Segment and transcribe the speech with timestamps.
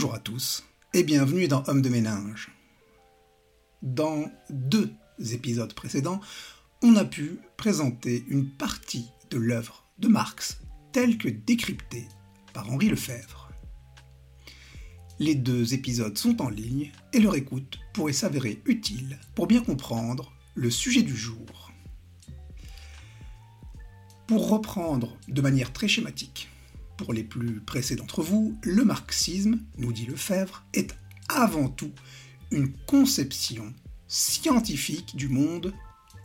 [0.00, 2.50] Bonjour à tous et bienvenue dans Homme de ménage.
[3.82, 4.94] Dans deux
[5.30, 6.22] épisodes précédents,
[6.82, 10.62] on a pu présenter une partie de l'œuvre de Marx
[10.92, 12.08] telle que décryptée
[12.54, 13.50] par Henri Lefebvre.
[15.18, 20.32] Les deux épisodes sont en ligne et leur écoute pourrait s'avérer utile pour bien comprendre
[20.54, 21.72] le sujet du jour.
[24.26, 26.49] Pour reprendre de manière très schématique,
[27.00, 30.94] pour les plus pressés d'entre vous, le marxisme, nous dit Lefebvre, est
[31.30, 31.92] avant tout
[32.50, 33.72] une conception
[34.06, 35.72] scientifique du monde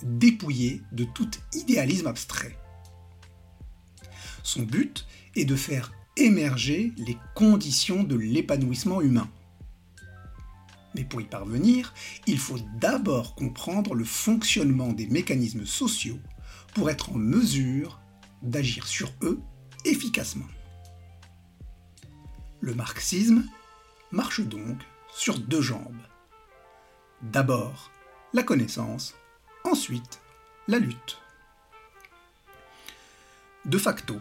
[0.03, 2.57] dépouillée de tout idéalisme abstrait.
[4.43, 5.07] Son but
[5.37, 9.29] est de faire émerger les conditions de l'épanouissement humain.
[10.93, 11.93] Mais pour y parvenir,
[12.27, 16.19] il faut d'abord comprendre le fonctionnement des mécanismes sociaux
[16.73, 18.01] pour être en mesure
[18.41, 19.39] d'agir sur eux
[19.85, 20.47] efficacement.
[22.61, 23.43] Le marxisme
[24.11, 24.77] marche donc
[25.13, 26.01] sur deux jambes.
[27.21, 27.91] D'abord
[28.33, 29.13] la connaissance,
[29.63, 30.21] ensuite
[30.67, 31.19] la lutte.
[33.65, 34.19] De facto,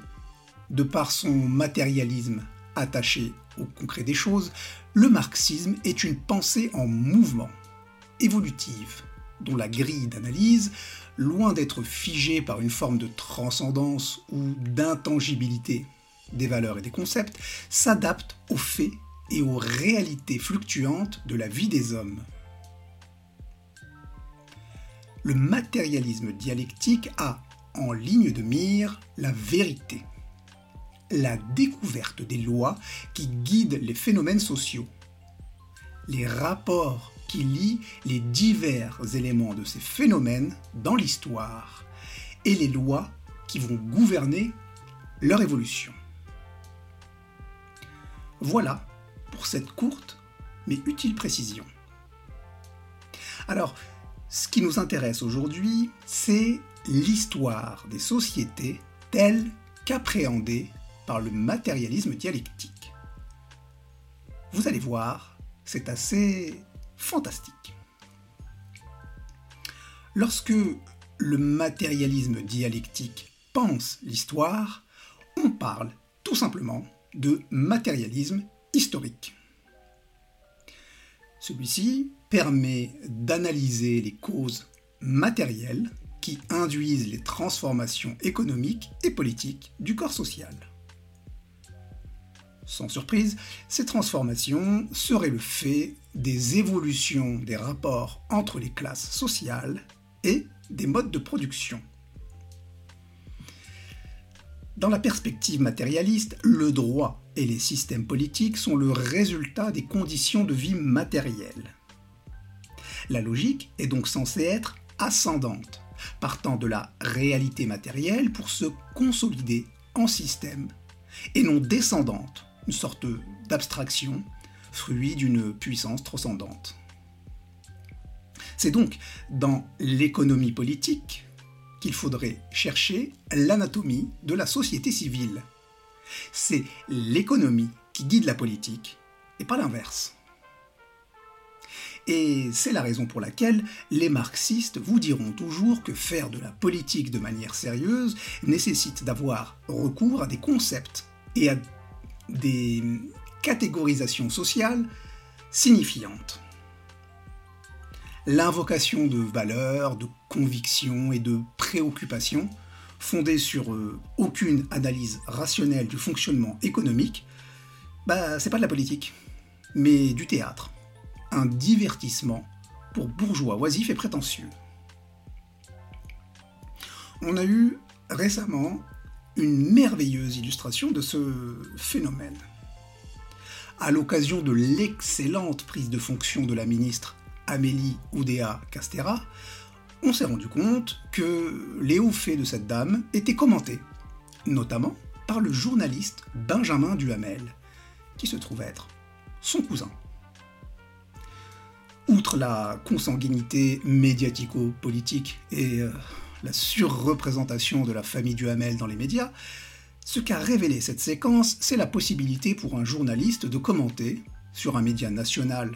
[0.71, 2.43] de par son matérialisme
[2.77, 4.53] attaché au concret des choses,
[4.95, 7.51] le marxisme est une pensée en mouvement,
[8.21, 9.03] évolutive,
[9.41, 10.73] dont la grille d'analyse,
[11.17, 15.87] loin d'être figée par une forme de transcendance ou d'intangibilité
[16.33, 18.93] des valeurs et des concepts, s'adapte aux faits
[19.31, 22.21] et aux réalités fluctuantes de la vie des hommes.
[25.23, 27.43] Le matérialisme dialectique a
[27.75, 30.03] en ligne de mire la vérité,
[31.11, 32.77] la découverte des lois
[33.15, 34.87] qui guident les phénomènes sociaux,
[36.09, 41.85] les rapports qui lient les divers éléments de ces phénomènes dans l'histoire
[42.45, 43.11] et les lois
[43.49, 44.53] qui vont gouverner
[45.21, 45.93] leur évolution.
[48.41, 48.87] Voilà
[49.31, 50.19] pour cette courte
[50.67, 51.65] mais utile précision.
[53.49, 53.75] Alors,
[54.29, 58.81] ce qui nous intéresse aujourd'hui, c'est l'histoire des sociétés
[59.11, 59.51] telle
[59.85, 60.71] qu'appréhendée
[61.07, 62.93] par le matérialisme dialectique.
[64.53, 66.63] Vous allez voir, c'est assez
[66.97, 67.75] fantastique.
[70.15, 70.55] Lorsque
[71.19, 74.85] le matérialisme dialectique pense l'histoire,
[75.37, 75.93] on parle
[76.23, 78.43] tout simplement de matérialisme
[78.73, 79.35] historique.
[81.41, 84.67] Celui-ci permet d'analyser les causes
[85.01, 90.55] matérielles qui induisent les transformations économiques et politiques du corps social.
[92.65, 93.37] Sans surprise,
[93.69, 99.87] ces transformations seraient le fait des évolutions des rapports entre les classes sociales
[100.23, 101.83] et des modes de production.
[104.77, 110.43] Dans la perspective matérialiste, le droit et les systèmes politiques sont le résultat des conditions
[110.43, 111.75] de vie matérielles.
[113.09, 115.81] La logique est donc censée être ascendante,
[116.19, 118.65] partant de la réalité matérielle pour se
[118.95, 119.65] consolider
[119.95, 120.69] en système,
[121.37, 123.07] et non descendante, une sorte
[123.49, 124.25] d'abstraction,
[124.73, 126.75] fruit d'une puissance transcendante.
[128.57, 128.99] C'est donc
[129.31, 131.24] dans l'économie politique
[131.93, 135.43] faudrait chercher l'anatomie de la société civile.
[136.33, 138.99] C'est l'économie qui guide la politique,
[139.41, 140.15] et pas l'inverse.
[142.07, 146.51] Et c'est la raison pour laquelle les marxistes vous diront toujours que faire de la
[146.51, 151.57] politique de manière sérieuse nécessite d'avoir recours à des concepts et à
[152.29, 152.83] des
[153.43, 154.87] catégorisations sociales
[155.51, 156.44] signifiantes
[158.27, 162.49] l'invocation de valeurs, de convictions et de préoccupations
[162.99, 167.27] fondées sur euh, aucune analyse rationnelle du fonctionnement économique,
[168.07, 169.13] bah c'est pas de la politique,
[169.75, 170.71] mais du théâtre,
[171.31, 172.47] un divertissement
[172.95, 174.49] pour bourgeois oisifs et prétentieux.
[177.21, 177.79] On a eu
[178.09, 178.81] récemment
[179.37, 181.19] une merveilleuse illustration de ce
[181.77, 182.39] phénomène.
[183.81, 189.23] À l'occasion de l'excellente prise de fonction de la ministre Amélie Oudéa Castera,
[190.03, 193.79] on s'est rendu compte que les hauts faits de cette dame étaient commentés,
[194.47, 194.95] notamment
[195.27, 197.43] par le journaliste Benjamin Duhamel,
[198.17, 198.89] qui se trouve être
[199.41, 199.91] son cousin.
[202.07, 205.91] Outre la consanguinité médiatico-politique et euh,
[206.43, 209.33] la surreprésentation de la famille Duhamel dans les médias,
[210.05, 214.83] ce qu'a révélé cette séquence, c'est la possibilité pour un journaliste de commenter, sur un
[214.83, 215.73] média national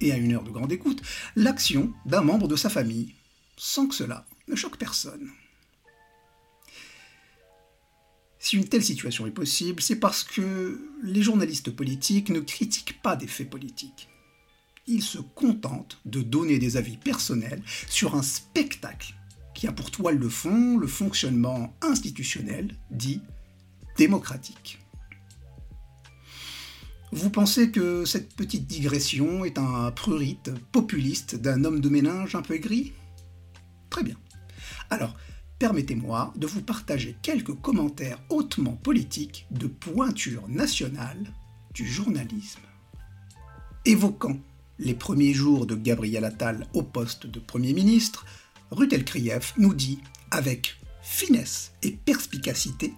[0.00, 1.02] et à une heure de grande écoute,
[1.36, 3.14] l'action d'un membre de sa famille,
[3.56, 5.30] sans que cela ne choque personne.
[8.38, 13.16] Si une telle situation est possible, c'est parce que les journalistes politiques ne critiquent pas
[13.16, 14.08] des faits politiques.
[14.86, 19.14] Ils se contentent de donner des avis personnels sur un spectacle
[19.54, 23.20] qui a pour toile de fond le fonctionnement institutionnel dit
[23.96, 24.78] démocratique.
[27.10, 32.42] Vous pensez que cette petite digression est un prurite populiste d'un homme de ménage un
[32.42, 32.92] peu aigri
[33.88, 34.16] Très bien.
[34.90, 35.16] Alors,
[35.58, 41.32] permettez-moi de vous partager quelques commentaires hautement politiques de pointure nationale
[41.72, 42.60] du journalisme.
[43.86, 44.38] Évoquant
[44.78, 48.26] les premiers jours de Gabriel Attal au poste de Premier ministre,
[48.70, 49.98] Rutel Krief nous dit
[50.30, 52.92] avec finesse et perspicacité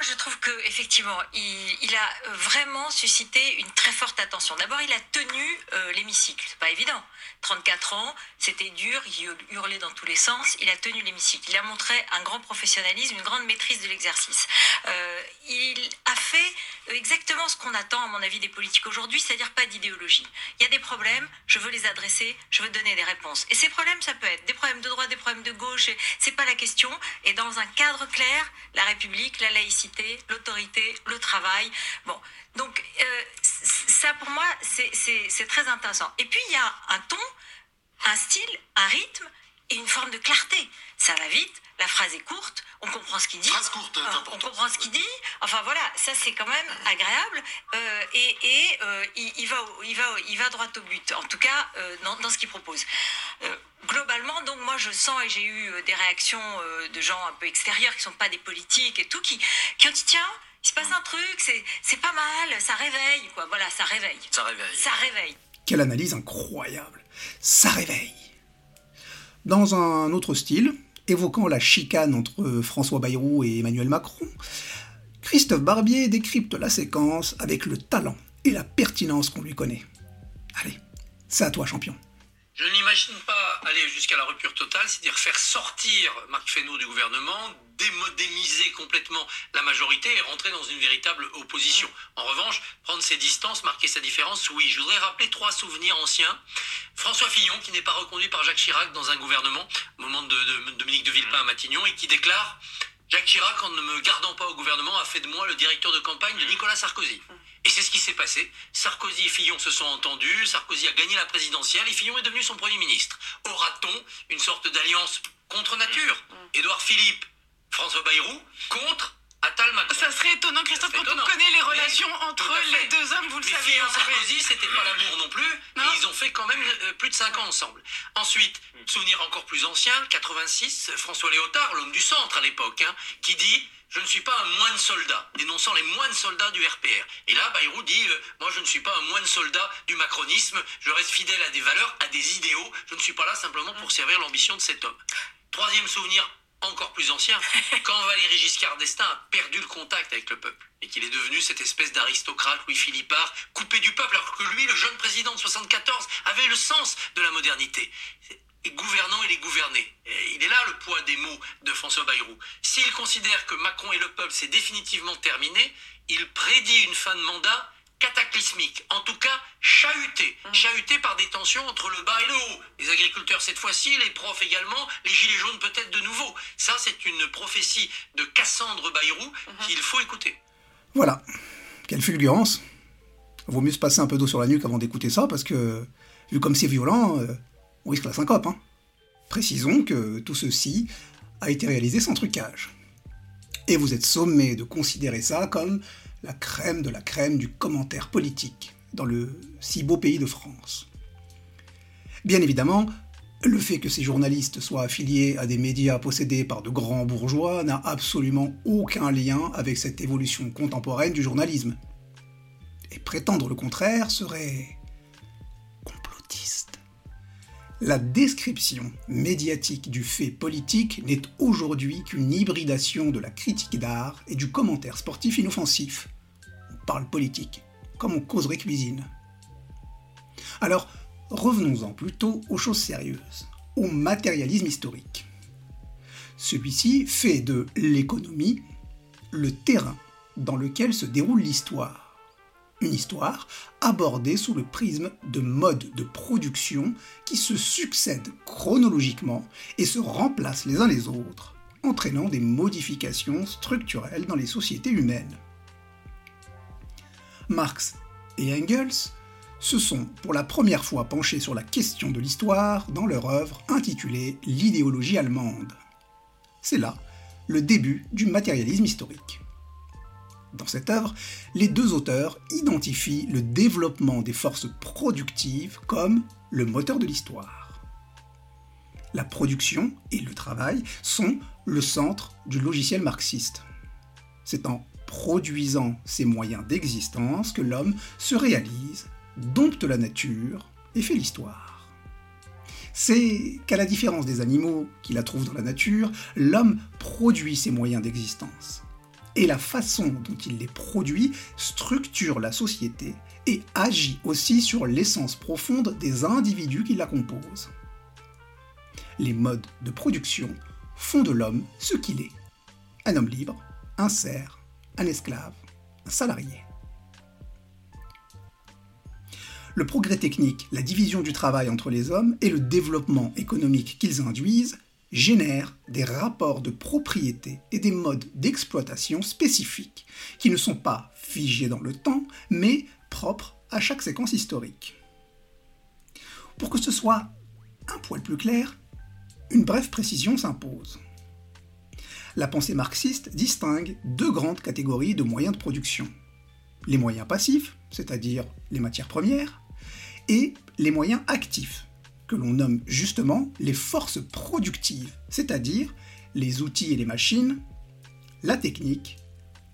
[0.00, 4.54] je trouve que effectivement, il, a vraiment suscité une très forte attention.
[4.56, 7.02] D'abord, il a tenu euh, l'hémicycle, c'est pas évident.
[7.42, 11.50] 34 ans, c'était dur, il hurlait dans tous les sens, il a tenu l'hémicycle.
[11.50, 14.46] Il a montré un grand professionnalisme, une grande maîtrise de l'exercice.
[14.86, 16.54] Euh, il a fait
[16.88, 20.26] exactement ce qu'on attend, à mon avis, des politiques aujourd'hui, c'est-à-dire pas d'idéologie.
[20.58, 23.46] Il y a des problèmes, je veux les adresser, je veux donner des réponses.
[23.50, 26.32] Et ces problèmes, ça peut être des problèmes de droite, des problèmes de gauche, c'est
[26.32, 26.90] pas la question.
[27.24, 29.89] Et dans un cadre clair, la République, la laïcité,
[30.28, 31.70] l'autorité, le travail.
[32.06, 32.18] Bon,
[32.56, 36.10] donc euh, ça pour moi, c'est très intéressant.
[36.18, 37.16] Et puis il y a un ton
[38.06, 39.28] un style, un rythme
[39.70, 40.68] et une forme de clarté.
[40.96, 43.48] Ça va vite, la phrase est courte, on comprend ce qu'il dit.
[43.48, 43.98] Phrase courte,
[44.32, 45.12] on comprend ce qu'il dit.
[45.40, 47.42] Enfin voilà, ça c'est quand même agréable
[47.74, 51.68] euh, et, euh, il, va, il, va, il va droit au but, en tout cas
[51.76, 52.84] euh, dans, ce qu'il propose.
[53.86, 56.42] globalement, donc moi je sens et j'ai eu des réactions
[56.92, 59.40] de gens un peu extérieurs qui ne sont pas des politiques et tout, qui,
[59.78, 60.30] qui ont dit tiens,
[60.62, 63.46] il se passe un truc, c'est pas mal, ça réveille, quoi.
[63.46, 64.18] Voilà, ça réveille.
[64.30, 64.76] Ça réveille.
[64.76, 65.36] Ça réveille.
[65.66, 67.02] Quelle analyse incroyable.
[67.40, 68.29] Ça réveille.
[69.46, 70.74] Dans un autre style,
[71.08, 74.26] évoquant la chicane entre François Bayrou et Emmanuel Macron,
[75.22, 79.82] Christophe Barbier décrypte la séquence avec le talent et la pertinence qu'on lui connaît.
[80.62, 80.78] Allez,
[81.28, 81.94] c'est à toi, champion.
[82.60, 87.54] Je n'imagine pas aller jusqu'à la rupture totale, c'est-à-dire faire sortir Marc Fesneau du gouvernement,
[87.78, 91.90] démodémiser complètement la majorité et rentrer dans une véritable opposition.
[92.16, 94.68] En revanche, prendre ses distances, marquer sa différence, oui.
[94.68, 96.38] Je voudrais rappeler trois souvenirs anciens.
[96.96, 99.66] François Fillon, qui n'est pas reconduit par Jacques Chirac dans un gouvernement,
[99.96, 102.60] au moment de, de Dominique de Villepin à Matignon, et qui déclare
[103.08, 105.92] Jacques Chirac, en ne me gardant pas au gouvernement, a fait de moi le directeur
[105.92, 107.22] de campagne de Nicolas Sarkozy.
[107.64, 108.50] Et c'est ce qui s'est passé.
[108.72, 112.42] Sarkozy et Fillon se sont entendus, Sarkozy a gagné la présidentielle et Fillon est devenu
[112.42, 113.18] son Premier ministre.
[113.44, 116.16] Aura-t-on une sorte d'alliance contre nature?
[116.30, 116.34] Mm.
[116.54, 117.24] Édouard Philippe,
[117.70, 119.94] François Bayrou, contre Attal Macron.
[119.94, 123.44] Ça serait étonnant, Christophe, quand on connaît les relations entre les deux hommes, vous le
[123.44, 123.72] savez.
[123.72, 126.92] Fillon et Sarkozy, c'était pas l'amour non plus, et ils ont fait quand même euh,
[126.94, 127.82] plus de 5 ans ensemble.
[128.14, 128.88] Ensuite, mm.
[128.88, 133.68] souvenir encore plus ancien, 86, François Léotard, l'homme du centre à l'époque, hein, qui dit
[133.90, 137.04] je ne suis pas un moine soldat, dénonçant les moines soldats du RPR.
[137.26, 140.62] Et là, Bayrou dit, euh, moi je ne suis pas un moine soldat du macronisme,
[140.80, 143.74] je reste fidèle à des valeurs, à des idéaux, je ne suis pas là simplement
[143.74, 144.96] pour servir l'ambition de cet homme.
[145.50, 146.28] Troisième souvenir,
[146.60, 147.38] encore plus ancien,
[147.82, 151.40] quand Valéry Giscard d'Estaing a perdu le contact avec le peuple et qu'il est devenu
[151.40, 155.40] cette espèce d'aristocrate Louis Philippard, coupé du peuple, alors que lui, le jeune président de
[155.40, 157.90] 74, avait le sens de la modernité
[158.64, 159.94] les gouvernants et les gouvernés.
[160.34, 162.36] il est là le poids des mots de François Bayrou.
[162.62, 165.72] S'il considère que Macron et le peuple c'est définitivement terminé,
[166.08, 170.54] il prédit une fin de mandat cataclysmique, en tout cas chahuté, mmh.
[170.54, 172.60] chahuté par des tensions entre le bas et le haut.
[172.80, 176.34] Les agriculteurs cette fois-ci, les profs également, les gilets jaunes peut-être de nouveau.
[176.56, 179.66] Ça, c'est une prophétie de Cassandre Bayrou mmh.
[179.66, 180.34] qu'il faut écouter.
[180.94, 181.22] Voilà,
[181.86, 182.62] quelle fulgurance.
[183.46, 185.86] Vaut mieux se passer un peu d'eau sur la nuque avant d'écouter ça, parce que,
[186.32, 187.34] vu comme c'est violent, euh,
[187.86, 188.46] risque la syncope.
[188.46, 188.56] Hein.
[189.28, 190.88] Précisons que tout ceci
[191.40, 192.76] a été réalisé sans trucage.
[193.68, 195.80] Et vous êtes sommé de considérer ça comme
[196.22, 200.88] la crème de la crème du commentaire politique dans le si beau pays de France.
[202.24, 202.86] Bien évidemment,
[203.42, 207.64] le fait que ces journalistes soient affiliés à des médias possédés par de grands bourgeois
[207.64, 211.76] n'a absolument aucun lien avec cette évolution contemporaine du journalisme.
[212.92, 214.76] Et prétendre le contraire serait
[217.80, 224.34] la description médiatique du fait politique n'est aujourd'hui qu'une hybridation de la critique d'art et
[224.34, 226.08] du commentaire sportif inoffensif.
[226.72, 227.62] On parle politique,
[227.98, 229.06] comme on causerait cuisine.
[230.60, 230.88] Alors,
[231.30, 235.24] revenons-en plutôt aux choses sérieuses, au matérialisme historique.
[236.36, 238.62] Celui-ci fait de l'économie
[239.30, 239.96] le terrain
[240.36, 242.09] dans lequel se déroule l'histoire
[242.80, 243.46] une histoire
[243.80, 246.94] abordée sous le prisme de modes de production
[247.24, 249.44] qui se succèdent chronologiquement
[249.78, 255.36] et se remplacent les uns les autres, entraînant des modifications structurelles dans les sociétés humaines.
[257.48, 257.96] Marx
[258.38, 259.10] et Engels
[259.58, 263.60] se sont pour la première fois penchés sur la question de l'histoire dans leur œuvre
[263.68, 265.72] intitulée L'idéologie allemande.
[266.62, 266.96] C'est là
[267.48, 269.40] le début du matérialisme historique.
[270.54, 271.14] Dans cette œuvre,
[271.54, 277.80] les deux auteurs identifient le développement des forces productives comme le moteur de l'histoire.
[279.14, 283.62] La production et le travail sont le centre du logiciel marxiste.
[284.44, 291.14] C'est en produisant ces moyens d'existence que l'homme se réalise, dompte la nature et fait
[291.14, 291.88] l'histoire.
[292.92, 297.70] C'est qu'à la différence des animaux qui la trouvent dans la nature, l'homme produit ses
[297.70, 298.82] moyens d'existence
[299.36, 303.14] et la façon dont il les produit structure la société
[303.46, 307.70] et agit aussi sur l'essence profonde des individus qui la composent.
[309.18, 310.48] Les modes de production
[310.96, 312.30] font de l'homme ce qu'il est.
[313.06, 313.56] Un homme libre,
[313.98, 314.58] un cerf,
[314.98, 315.54] un esclave,
[316.06, 316.64] un salarié.
[319.74, 324.20] Le progrès technique, la division du travail entre les hommes et le développement économique qu'ils
[324.20, 324.78] induisent
[325.10, 330.06] génèrent des rapports de propriété et des modes d'exploitation spécifiques,
[330.38, 334.96] qui ne sont pas figés dans le temps, mais propres à chaque séquence historique.
[336.58, 337.30] Pour que ce soit
[337.88, 338.78] un poil plus clair,
[339.50, 341.00] une brève précision s'impose.
[342.36, 346.06] La pensée marxiste distingue deux grandes catégories de moyens de production.
[346.86, 349.60] Les moyens passifs, c'est-à-dire les matières premières,
[350.28, 351.86] et les moyens actifs,
[352.30, 355.92] que l'on nomme justement les forces productives, c'est-à-dire
[356.36, 357.60] les outils et les machines,
[358.44, 359.16] la technique,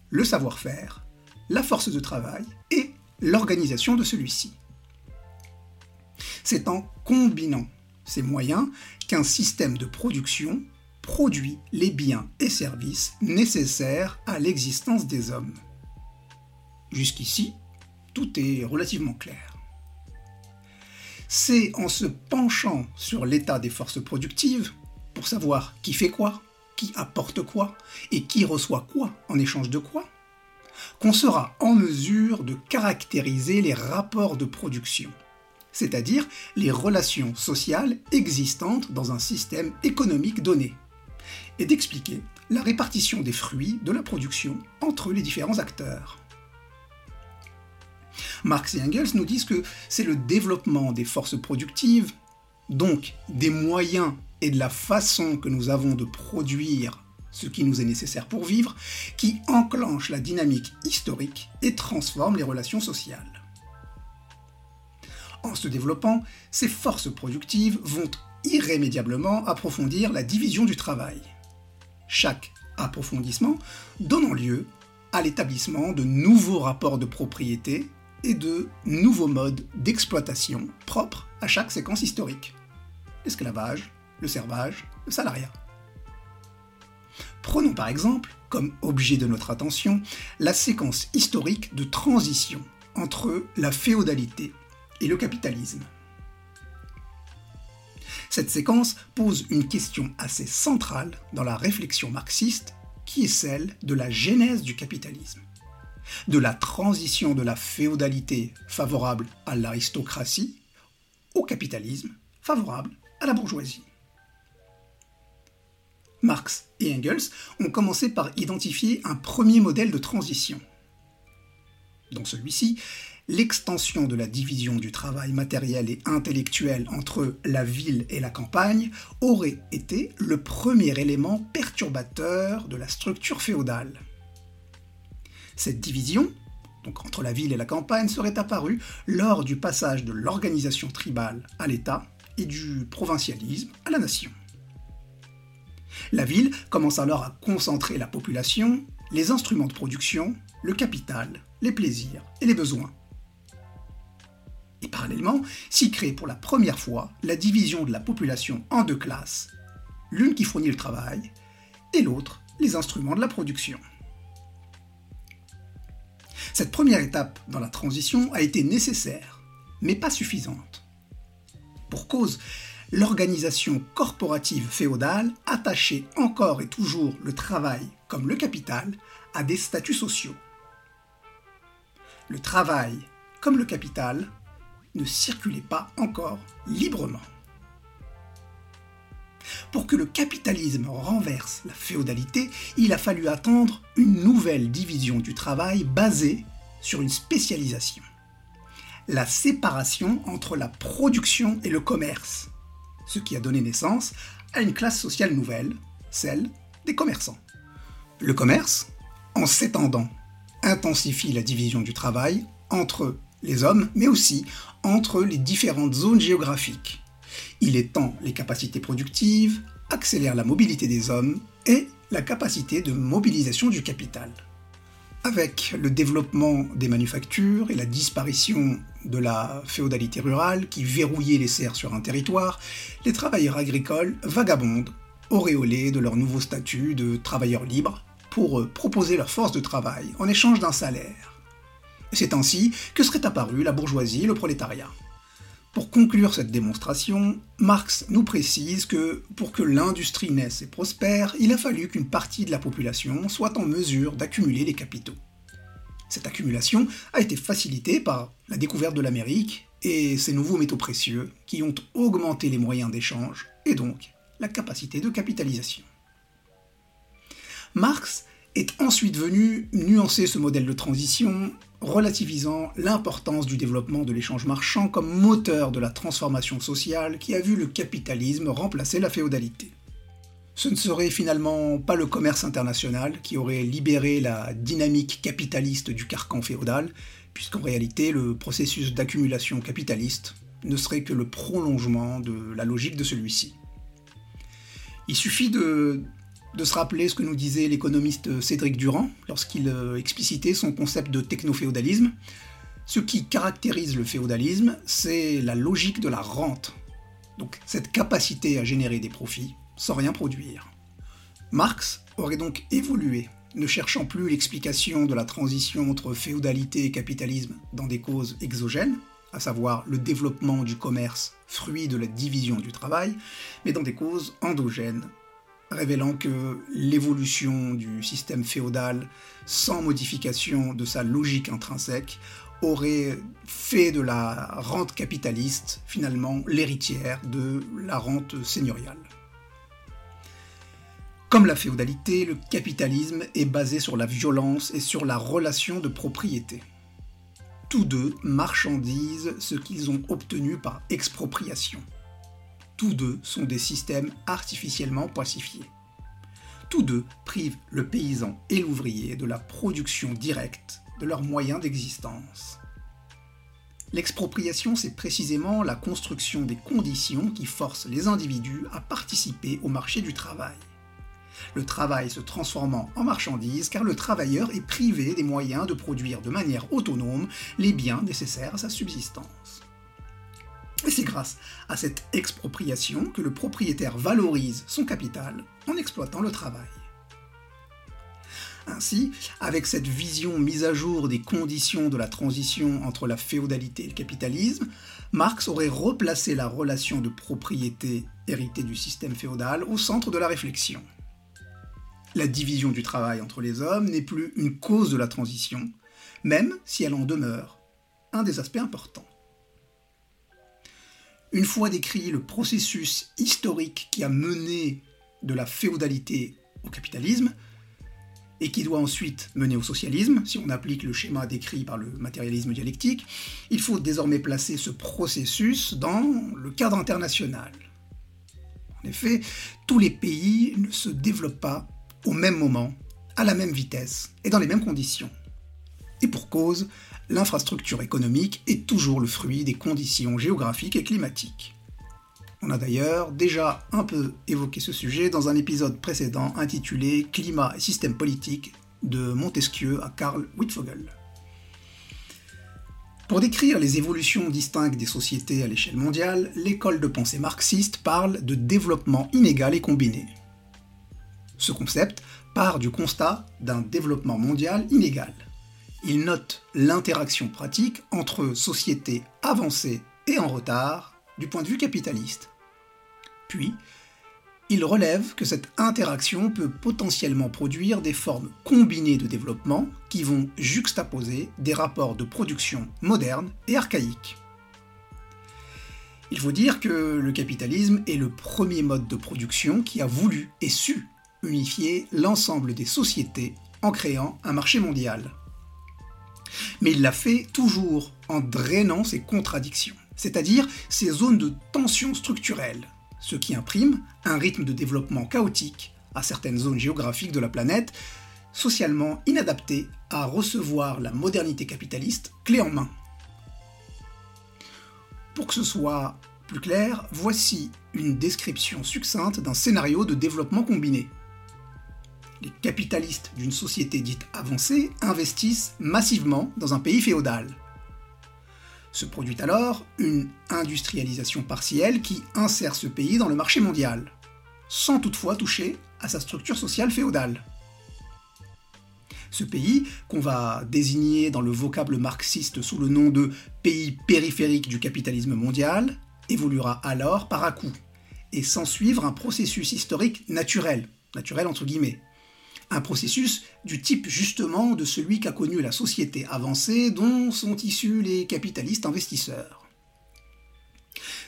[0.09, 1.05] le savoir-faire,
[1.51, 4.55] la force de travail et l'organisation de celui-ci.
[6.45, 7.67] C'est en combinant
[8.07, 8.69] ces moyens
[9.07, 10.63] qu'un système de production
[11.03, 15.53] produit les biens et services nécessaires à l'existence des hommes.
[16.91, 17.53] Jusqu'ici,
[18.15, 19.56] tout est relativement clair
[21.29, 24.73] c'est en se penchant sur l'état des forces productives,
[25.15, 26.43] pour savoir qui fait quoi,
[26.77, 27.77] qui apporte quoi,
[28.13, 30.09] et qui reçoit quoi en échange de quoi,
[31.01, 35.11] qu'on sera en mesure de caractériser les rapports de production,
[35.73, 40.75] c'est-à-dire les relations sociales existantes dans un système économique donné,
[41.59, 46.19] et d'expliquer la répartition des fruits de la production entre les différents acteurs.
[48.45, 52.13] Marx et Engels nous disent que c'est le développement des forces productives,
[52.69, 57.81] donc des moyens et de la façon que nous avons de produire ce qui nous
[57.81, 58.75] est nécessaire pour vivre,
[59.17, 63.43] qui enclenche la dynamique historique et transforme les relations sociales.
[65.43, 68.11] En se développant, ces forces productives vont
[68.45, 71.21] irrémédiablement approfondir la division du travail.
[72.09, 73.59] Chaque approfondissement
[74.01, 74.67] donnant lieu
[75.13, 77.89] à l'établissement de nouveaux rapports de propriété
[78.27, 82.55] et de nouveaux modes d'exploitation propres à chaque séquence historique.
[83.25, 85.53] L'esclavage, le servage, le salariat.
[87.43, 90.03] Prenons par exemple, comme objet de notre attention,
[90.41, 92.61] la séquence historique de transition
[92.97, 94.53] entre la féodalité
[95.01, 95.83] et le capitalisme.
[98.29, 103.95] Cette séquence pose une question assez centrale dans la réflexion marxiste, qui est celle de
[103.95, 105.41] la genèse du capitalisme
[106.29, 110.57] de la transition de la féodalité favorable à l'aristocratie
[111.35, 112.11] au capitalisme
[112.41, 113.83] favorable à la bourgeoisie.
[116.23, 120.61] Marx et Engels ont commencé par identifier un premier modèle de transition.
[122.13, 122.81] Dans celui-ci,
[123.29, 128.91] l'extension de la division du travail matériel et intellectuel entre la ville et la campagne
[129.21, 134.01] aurait été le premier élément perturbateur de la structure féodale.
[135.57, 136.31] Cette division,
[136.85, 141.47] donc entre la ville et la campagne, serait apparue lors du passage de l'organisation tribale
[141.59, 142.07] à l'État
[142.39, 144.31] et du provincialisme à la nation.
[146.13, 151.29] La ville commence alors à concentrer la population, les instruments de production, le capital,
[151.63, 152.93] les plaisirs et les besoins.
[154.83, 158.97] Et parallèlement, s'y crée pour la première fois la division de la population en deux
[158.97, 159.49] classes,
[160.11, 161.33] l'une qui fournit le travail
[161.95, 163.79] et l'autre les instruments de la production.
[166.57, 169.43] Cette première étape dans la transition a été nécessaire,
[169.83, 170.87] mais pas suffisante.
[171.91, 172.39] Pour cause,
[172.93, 178.97] l'organisation corporative féodale attachait encore et toujours le travail, comme le capital,
[179.35, 180.35] à des statuts sociaux.
[182.31, 183.01] Le travail,
[183.43, 184.27] comme le capital,
[184.95, 187.21] ne circulait pas encore librement.
[189.77, 195.35] Pour que le capitalisme renverse la féodalité, il a fallu attendre une nouvelle division du
[195.35, 196.47] travail basée
[196.81, 198.03] sur une spécialisation.
[199.07, 202.49] La séparation entre la production et le commerce,
[203.07, 204.15] ce qui a donné naissance
[204.55, 205.77] à une classe sociale nouvelle,
[206.11, 206.49] celle
[206.87, 207.37] des commerçants.
[208.19, 208.87] Le commerce,
[209.35, 210.09] en s'étendant,
[210.63, 214.47] intensifie la division du travail entre les hommes, mais aussi
[214.83, 217.03] entre les différentes zones géographiques.
[217.61, 219.61] Il étend les capacités productives,
[219.91, 224.31] accélère la mobilité des hommes et la capacité de mobilisation du capital.
[225.25, 231.49] Avec le développement des manufactures et la disparition de la féodalité rurale qui verrouillait les
[231.49, 232.61] serres sur un territoire,
[233.05, 234.91] les travailleurs agricoles vagabondent,
[235.31, 240.29] auréolés de leur nouveau statut de travailleurs libres, pour proposer leur force de travail en
[240.29, 241.41] échange d'un salaire.
[242.13, 244.91] C'est ainsi que serait apparue la bourgeoisie et le prolétariat.
[245.77, 251.53] Pour conclure cette démonstration, Marx nous précise que pour que l'industrie naisse et prospère, il
[251.53, 255.13] a fallu qu'une partie de la population soit en mesure d'accumuler les capitaux.
[256.09, 261.31] Cette accumulation a été facilitée par la découverte de l'Amérique et ses nouveaux métaux précieux
[261.45, 265.83] qui ont augmenté les moyens d'échange et donc la capacité de capitalisation.
[268.57, 274.89] Est ensuite venu nuancer ce modèle de transition, relativisant l'importance du développement de l'échange marchand
[274.89, 279.71] comme moteur de la transformation sociale qui a vu le capitalisme remplacer la féodalité.
[280.55, 286.07] Ce ne serait finalement pas le commerce international qui aurait libéré la dynamique capitaliste du
[286.07, 286.91] carcan féodal,
[287.35, 290.35] puisqu'en réalité le processus d'accumulation capitaliste
[290.65, 293.55] ne serait que le prolongement de la logique de celui-ci.
[295.09, 296.03] Il suffit de,
[296.57, 301.11] de se rappeler ce que nous disait l'économiste Cédric Durand lorsqu'il euh, explicitait son concept
[301.11, 302.13] de techno-féodalisme.
[302.87, 306.75] Ce qui caractérise le féodalisme, c'est la logique de la rente.
[307.39, 310.69] Donc cette capacité à générer des profits sans rien produire.
[311.53, 317.57] Marx aurait donc évolué, ne cherchant plus l'explication de la transition entre féodalité et capitalisme
[317.75, 318.97] dans des causes exogènes,
[319.33, 323.15] à savoir le développement du commerce, fruit de la division du travail,
[323.65, 325.03] mais dans des causes endogènes,
[325.71, 329.09] révélant que l'évolution du système féodal,
[329.47, 332.19] sans modification de sa logique intrinsèque,
[332.63, 338.99] aurait fait de la rente capitaliste finalement l'héritière de la rente seigneuriale.
[341.29, 345.89] Comme la féodalité, le capitalisme est basé sur la violence et sur la relation de
[345.89, 346.63] propriété.
[347.69, 351.81] Tous deux marchandisent ce qu'ils ont obtenu par expropriation.
[352.77, 355.71] Tous deux sont des systèmes artificiellement pacifiés.
[356.69, 362.59] Tous deux privent le paysan et l'ouvrier de la production directe de leurs moyens d'existence.
[363.93, 370.03] L'expropriation, c'est précisément la construction des conditions qui forcent les individus à participer au marché
[370.03, 370.57] du travail.
[371.55, 376.21] Le travail se transformant en marchandise car le travailleur est privé des moyens de produire
[376.21, 379.63] de manière autonome les biens nécessaires à sa subsistance.
[380.87, 386.31] Et c'est grâce à cette expropriation que le propriétaire valorise son capital en exploitant le
[386.31, 386.69] travail.
[388.69, 393.85] Ainsi, avec cette vision mise à jour des conditions de la transition entre la féodalité
[393.85, 394.67] et le capitalisme,
[395.13, 400.29] Marx aurait replacé la relation de propriété héritée du système féodal au centre de la
[400.29, 400.83] réflexion.
[402.15, 405.69] La division du travail entre les hommes n'est plus une cause de la transition,
[406.25, 407.61] même si elle en demeure
[408.13, 409.07] un des aspects importants.
[411.37, 414.83] Une fois décrit le processus historique qui a mené
[415.23, 417.31] de la féodalité au capitalisme,
[418.41, 421.91] et qui doit ensuite mener au socialisme, si on applique le schéma décrit par le
[421.99, 423.05] matérialisme dialectique,
[423.51, 426.03] il faut désormais placer ce processus dans
[426.35, 427.53] le cadre international.
[428.83, 429.21] En effet,
[429.67, 431.69] tous les pays ne se développent pas
[432.07, 432.73] au même moment,
[433.15, 435.11] à la même vitesse et dans les mêmes conditions.
[436.01, 436.69] Et pour cause,
[437.09, 441.55] l'infrastructure économique est toujours le fruit des conditions géographiques et climatiques.
[442.43, 447.53] On a d'ailleurs déjà un peu évoqué ce sujet dans un épisode précédent intitulé Climat
[447.57, 450.93] et système politique de Montesquieu à Karl Wittfogel.
[453.09, 458.25] Pour décrire les évolutions distinctes des sociétés à l'échelle mondiale, l'école de pensée marxiste parle
[458.25, 460.07] de développement inégal et combiné.
[461.39, 462.03] Ce concept
[462.35, 465.15] part du constat d'un développement mondial inégal
[465.87, 472.31] il note l'interaction pratique entre sociétés avancées et en retard du point de vue capitaliste.
[473.29, 473.55] Puis,
[474.49, 480.29] il relève que cette interaction peut potentiellement produire des formes combinées de développement qui vont
[480.37, 484.17] juxtaposer des rapports de production modernes et archaïques.
[486.11, 490.31] Il faut dire que le capitalisme est le premier mode de production qui a voulu
[490.41, 490.89] et su
[491.23, 495.13] unifier l'ensemble des sociétés en créant un marché mondial.
[496.61, 502.67] Mais il l'a fait toujours en drainant ses contradictions, c'est-à-dire ces zones de tension structurelle,
[503.01, 507.73] ce qui imprime un rythme de développement chaotique à certaines zones géographiques de la planète,
[508.33, 512.69] socialement inadaptées à recevoir la modernité capitaliste clé en main.
[515.15, 520.89] Pour que ce soit plus clair, voici une description succincte d'un scénario de développement combiné.
[522.23, 527.29] Les capitalistes d'une société dite avancée investissent massivement dans un pays féodal.
[528.73, 533.91] Se produit alors une industrialisation partielle qui insère ce pays dans le marché mondial,
[534.49, 537.23] sans toutefois toucher à sa structure sociale féodale.
[539.11, 544.49] Ce pays, qu'on va désigner dans le vocable marxiste sous le nom de pays périphérique
[544.49, 547.53] du capitalisme mondial, évoluera alors par à-coup,
[548.13, 551.81] et sans suivre un processus historique naturel, naturel entre guillemets.
[552.51, 557.83] Un processus du type justement de celui qu'a connu la société avancée dont sont issus
[557.83, 559.47] les capitalistes investisseurs.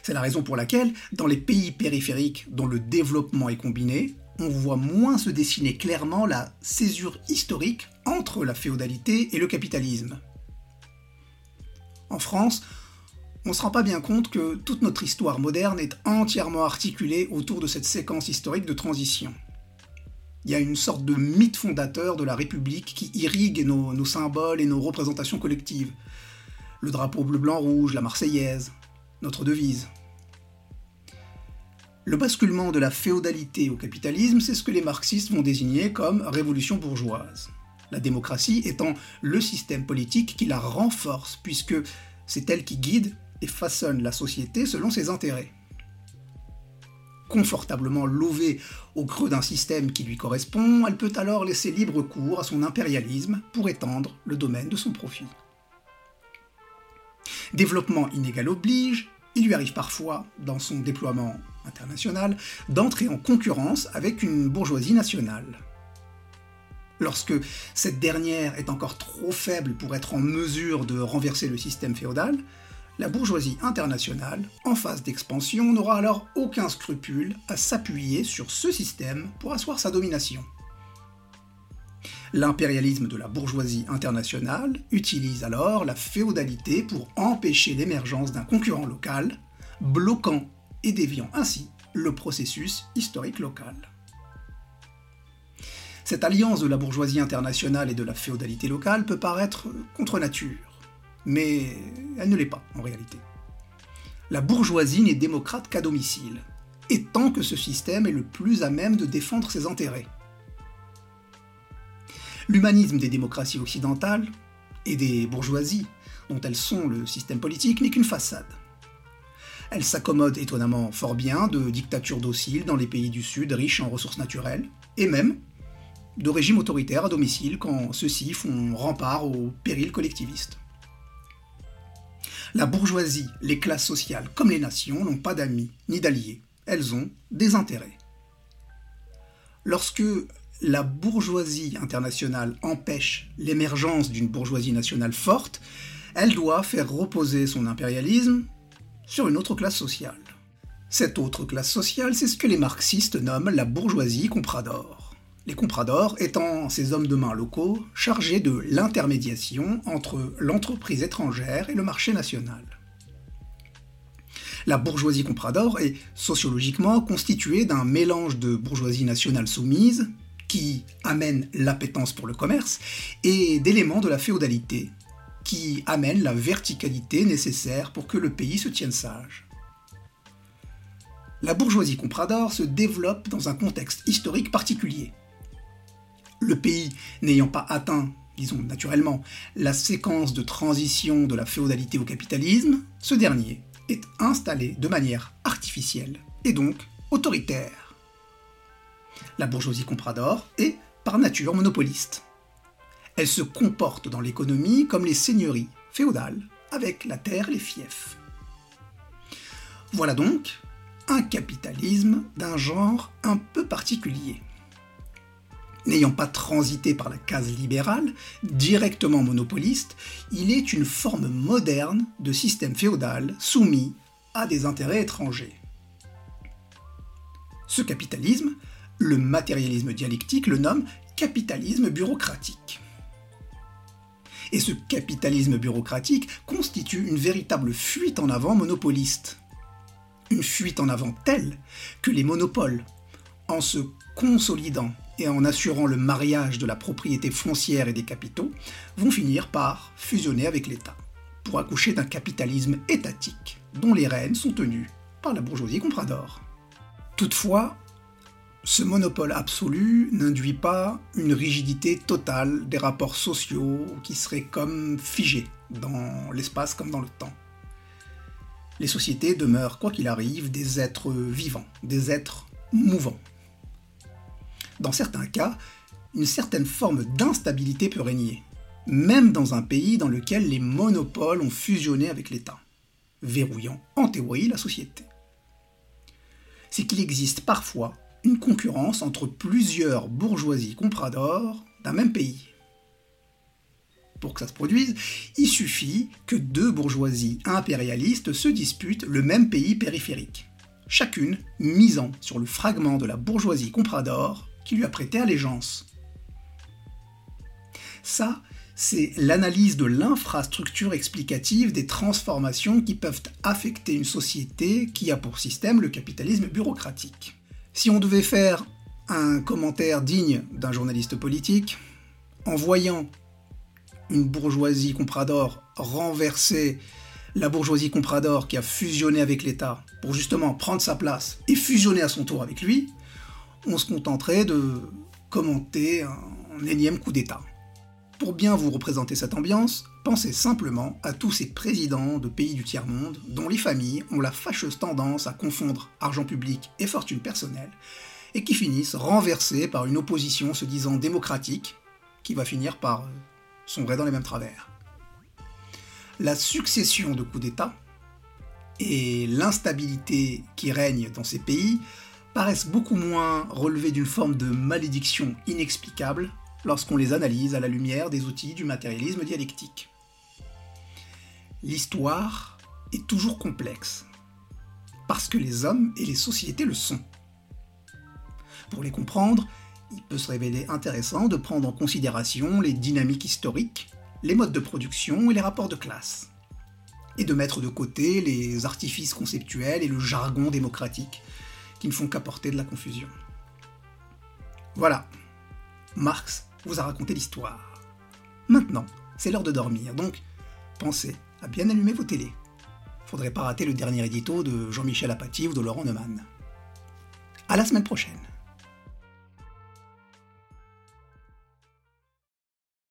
[0.02, 4.48] C'est la raison pour laquelle, dans les pays périphériques dont le développement est combiné, on
[4.48, 10.20] voit moins se dessiner clairement la césure historique entre la féodalité et le capitalisme.
[12.10, 12.62] En France,
[13.44, 17.28] on ne se rend pas bien compte que toute notre histoire moderne est entièrement articulée
[17.30, 19.34] autour de cette séquence historique de transition.
[20.48, 24.62] Il y a une sorte de mythe fondateur de la République qui irrigue nos, symboles
[24.62, 25.92] et nos représentations collectives.
[26.80, 28.72] Le drapeau bleu-blanc-rouge, la Marseillaise,
[29.20, 29.88] notre devise.
[32.06, 36.22] Le basculement de la féodalité au capitalisme, c'est ce que les marxistes vont désigner comme
[36.22, 37.50] révolution bourgeoise.
[37.90, 41.76] La démocratie étant le système politique qui la renforce, puisque
[42.26, 45.52] c'est elle qui guide et façonne la société selon ses intérêts.
[47.28, 48.60] Confortablement lovée
[48.94, 52.62] au creux d'un système qui lui correspond, elle peut alors laisser libre cours à son
[52.62, 55.26] impérialisme pour étendre le domaine de son profit.
[57.52, 61.36] Développement inégal oblige, il lui arrive parfois, dans son déploiement
[61.66, 62.36] international,
[62.68, 65.46] d'entrer en concurrence avec une bourgeoisie nationale.
[67.00, 67.34] Lorsque
[67.74, 72.38] cette dernière est encore trop faible pour être en mesure de renverser le système féodal,
[72.98, 79.28] la bourgeoisie internationale, en phase d'expansion, n'aura alors aucun scrupule à s'appuyer sur ce système
[79.38, 80.44] pour asseoir sa domination.
[82.32, 89.38] L'impérialisme de la bourgeoisie internationale utilise alors la féodalité pour empêcher l'émergence d'un concurrent local,
[89.80, 90.50] bloquant
[90.82, 93.74] et déviant ainsi le processus historique local.
[96.04, 100.67] Cette alliance de la bourgeoisie internationale et de la féodalité locale peut paraître contre nature,
[101.28, 101.76] mais
[102.18, 103.18] elle ne l'est pas en réalité.
[104.30, 106.40] La bourgeoisie n'est démocrate qu'à domicile,
[106.90, 110.06] et tant que ce système est le plus à même de défendre ses intérêts.
[112.48, 114.26] L'humanisme des démocraties occidentales
[114.86, 115.86] et des bourgeoisies
[116.30, 118.46] dont elles sont le système politique n'est qu'une façade.
[119.70, 123.90] Elles s'accommodent étonnamment fort bien de dictatures dociles dans les pays du Sud riches en
[123.90, 125.36] ressources naturelles, et même
[126.16, 130.58] de régimes autoritaires à domicile quand ceux-ci font rempart aux périls collectivistes.
[132.54, 137.10] La bourgeoisie, les classes sociales comme les nations n'ont pas d'amis ni d'alliés, elles ont
[137.30, 137.96] des intérêts.
[139.64, 140.02] Lorsque
[140.62, 145.60] la bourgeoisie internationale empêche l'émergence d'une bourgeoisie nationale forte,
[146.14, 148.44] elle doit faire reposer son impérialisme
[149.06, 150.18] sur une autre classe sociale.
[150.90, 155.07] Cette autre classe sociale, c'est ce que les marxistes nomment la bourgeoisie comprador.
[155.48, 161.74] Les compradors étant ces hommes de main locaux chargés de l'intermédiation entre l'entreprise étrangère et
[161.74, 162.62] le marché national.
[164.66, 170.10] La bourgeoisie comprador est sociologiquement constituée d'un mélange de bourgeoisie nationale soumise,
[170.48, 172.78] qui amène l'appétence pour le commerce,
[173.24, 174.90] et d'éléments de la féodalité,
[175.44, 179.48] qui amènent la verticalité nécessaire pour que le pays se tienne sage.
[181.40, 185.14] La bourgeoisie comprador se développe dans un contexte historique particulier.
[186.40, 186.90] Le pays
[187.22, 189.22] n'ayant pas atteint, disons naturellement,
[189.56, 195.32] la séquence de transition de la féodalité au capitalisme, ce dernier est installé de manière
[195.44, 196.76] artificielle et donc
[197.10, 197.88] autoritaire
[199.38, 202.24] la bourgeoisie comprador est, par nature, monopoliste.
[203.16, 208.16] Elle se comporte dans l'économie comme les seigneuries féodales, avec la terre et les fiefs.
[209.92, 210.60] Voilà donc
[211.08, 214.42] un capitalisme d'un genre un peu particulier.
[215.88, 219.96] N'ayant pas transité par la case libérale, directement monopoliste,
[220.30, 223.94] il est une forme moderne de système féodal soumis
[224.34, 225.54] à des intérêts étrangers.
[227.68, 228.50] Ce capitalisme,
[228.98, 230.84] le matérialisme dialectique le nomme
[231.16, 232.80] capitalisme bureaucratique.
[234.52, 239.38] Et ce capitalisme bureaucratique constitue une véritable fuite en avant monopoliste.
[240.30, 241.56] Une fuite en avant telle
[242.02, 242.84] que les monopoles,
[243.48, 243.78] en se
[244.18, 248.50] consolidant et en assurant le mariage de la propriété foncière et des capitaux,
[248.96, 250.96] vont finir par fusionner avec l'État,
[251.44, 254.90] pour accoucher d'un capitalisme étatique, dont les rênes sont tenues
[255.22, 256.40] par la bourgeoisie comprador.
[257.16, 257.76] Toutefois,
[258.64, 265.46] ce monopole absolu n'induit pas une rigidité totale des rapports sociaux qui seraient comme figés
[265.70, 267.32] dans l'espace comme dans le temps.
[268.80, 273.18] Les sociétés demeurent, quoi qu'il arrive, des êtres vivants, des êtres mouvants.
[274.80, 275.58] Dans certains cas,
[276.14, 278.42] une certaine forme d'instabilité peut régner,
[278.86, 282.58] même dans un pays dans lequel les monopoles ont fusionné avec l'État,
[283.22, 285.04] verrouillant en théorie la société.
[286.70, 292.48] C'est qu'il existe parfois une concurrence entre plusieurs bourgeoisies compradors d'un même pays.
[294.20, 294.94] Pour que ça se produise,
[295.36, 300.46] il suffit que deux bourgeoisies impérialistes se disputent le même pays périphérique,
[300.88, 305.86] chacune misant sur le fragment de la bourgeoisie comprador qui lui a prêté allégeance.
[308.02, 308.42] Ça,
[308.74, 315.38] c'est l'analyse de l'infrastructure explicative des transformations qui peuvent affecter une société qui a pour
[315.38, 317.40] système le capitalisme bureaucratique.
[317.72, 318.66] Si on devait faire
[319.08, 321.78] un commentaire digne d'un journaliste politique,
[322.44, 323.08] en voyant
[324.10, 326.78] une bourgeoisie comprador renverser
[327.34, 332.02] la bourgeoisie comprador qui a fusionné avec l'État pour justement prendre sa place et fusionner
[332.02, 332.90] à son tour avec lui,
[333.66, 334.82] on se contenterait de
[335.30, 337.40] commenter un énième coup d'État.
[338.18, 342.64] Pour bien vous représenter cette ambiance, pensez simplement à tous ces présidents de pays du
[342.64, 347.70] tiers-monde dont les familles ont la fâcheuse tendance à confondre argent public et fortune personnelle,
[348.34, 351.76] et qui finissent renversés par une opposition se disant démocratique,
[352.24, 353.08] qui va finir par euh,
[353.66, 354.68] sombrer dans les mêmes travers.
[356.18, 357.72] La succession de coups d'État
[358.80, 361.78] et l'instabilité qui règne dans ces pays
[362.34, 366.30] paraissent beaucoup moins relever d'une forme de malédiction inexplicable
[366.64, 369.88] lorsqu'on les analyse à la lumière des outils du matérialisme dialectique.
[371.62, 372.58] L'histoire
[372.92, 374.06] est toujours complexe,
[375.08, 377.00] parce que les hommes et les sociétés le sont.
[378.70, 379.46] Pour les comprendre,
[379.90, 383.90] il peut se révéler intéressant de prendre en considération les dynamiques historiques,
[384.22, 386.30] les modes de production et les rapports de classe,
[387.16, 391.22] et de mettre de côté les artifices conceptuels et le jargon démocratique
[391.78, 393.08] qui ne font qu'apporter de la confusion.
[394.74, 395.06] Voilà,
[395.96, 397.80] Marx vous a raconté l'histoire.
[398.48, 398.86] Maintenant,
[399.16, 400.22] c'est l'heure de dormir, donc
[400.78, 402.32] pensez à bien allumer vos télés.
[403.06, 406.24] Faudrait pas rater le dernier édito de Jean-Michel Apathy ou de Laurent Neumann.
[407.48, 408.27] À la semaine prochaine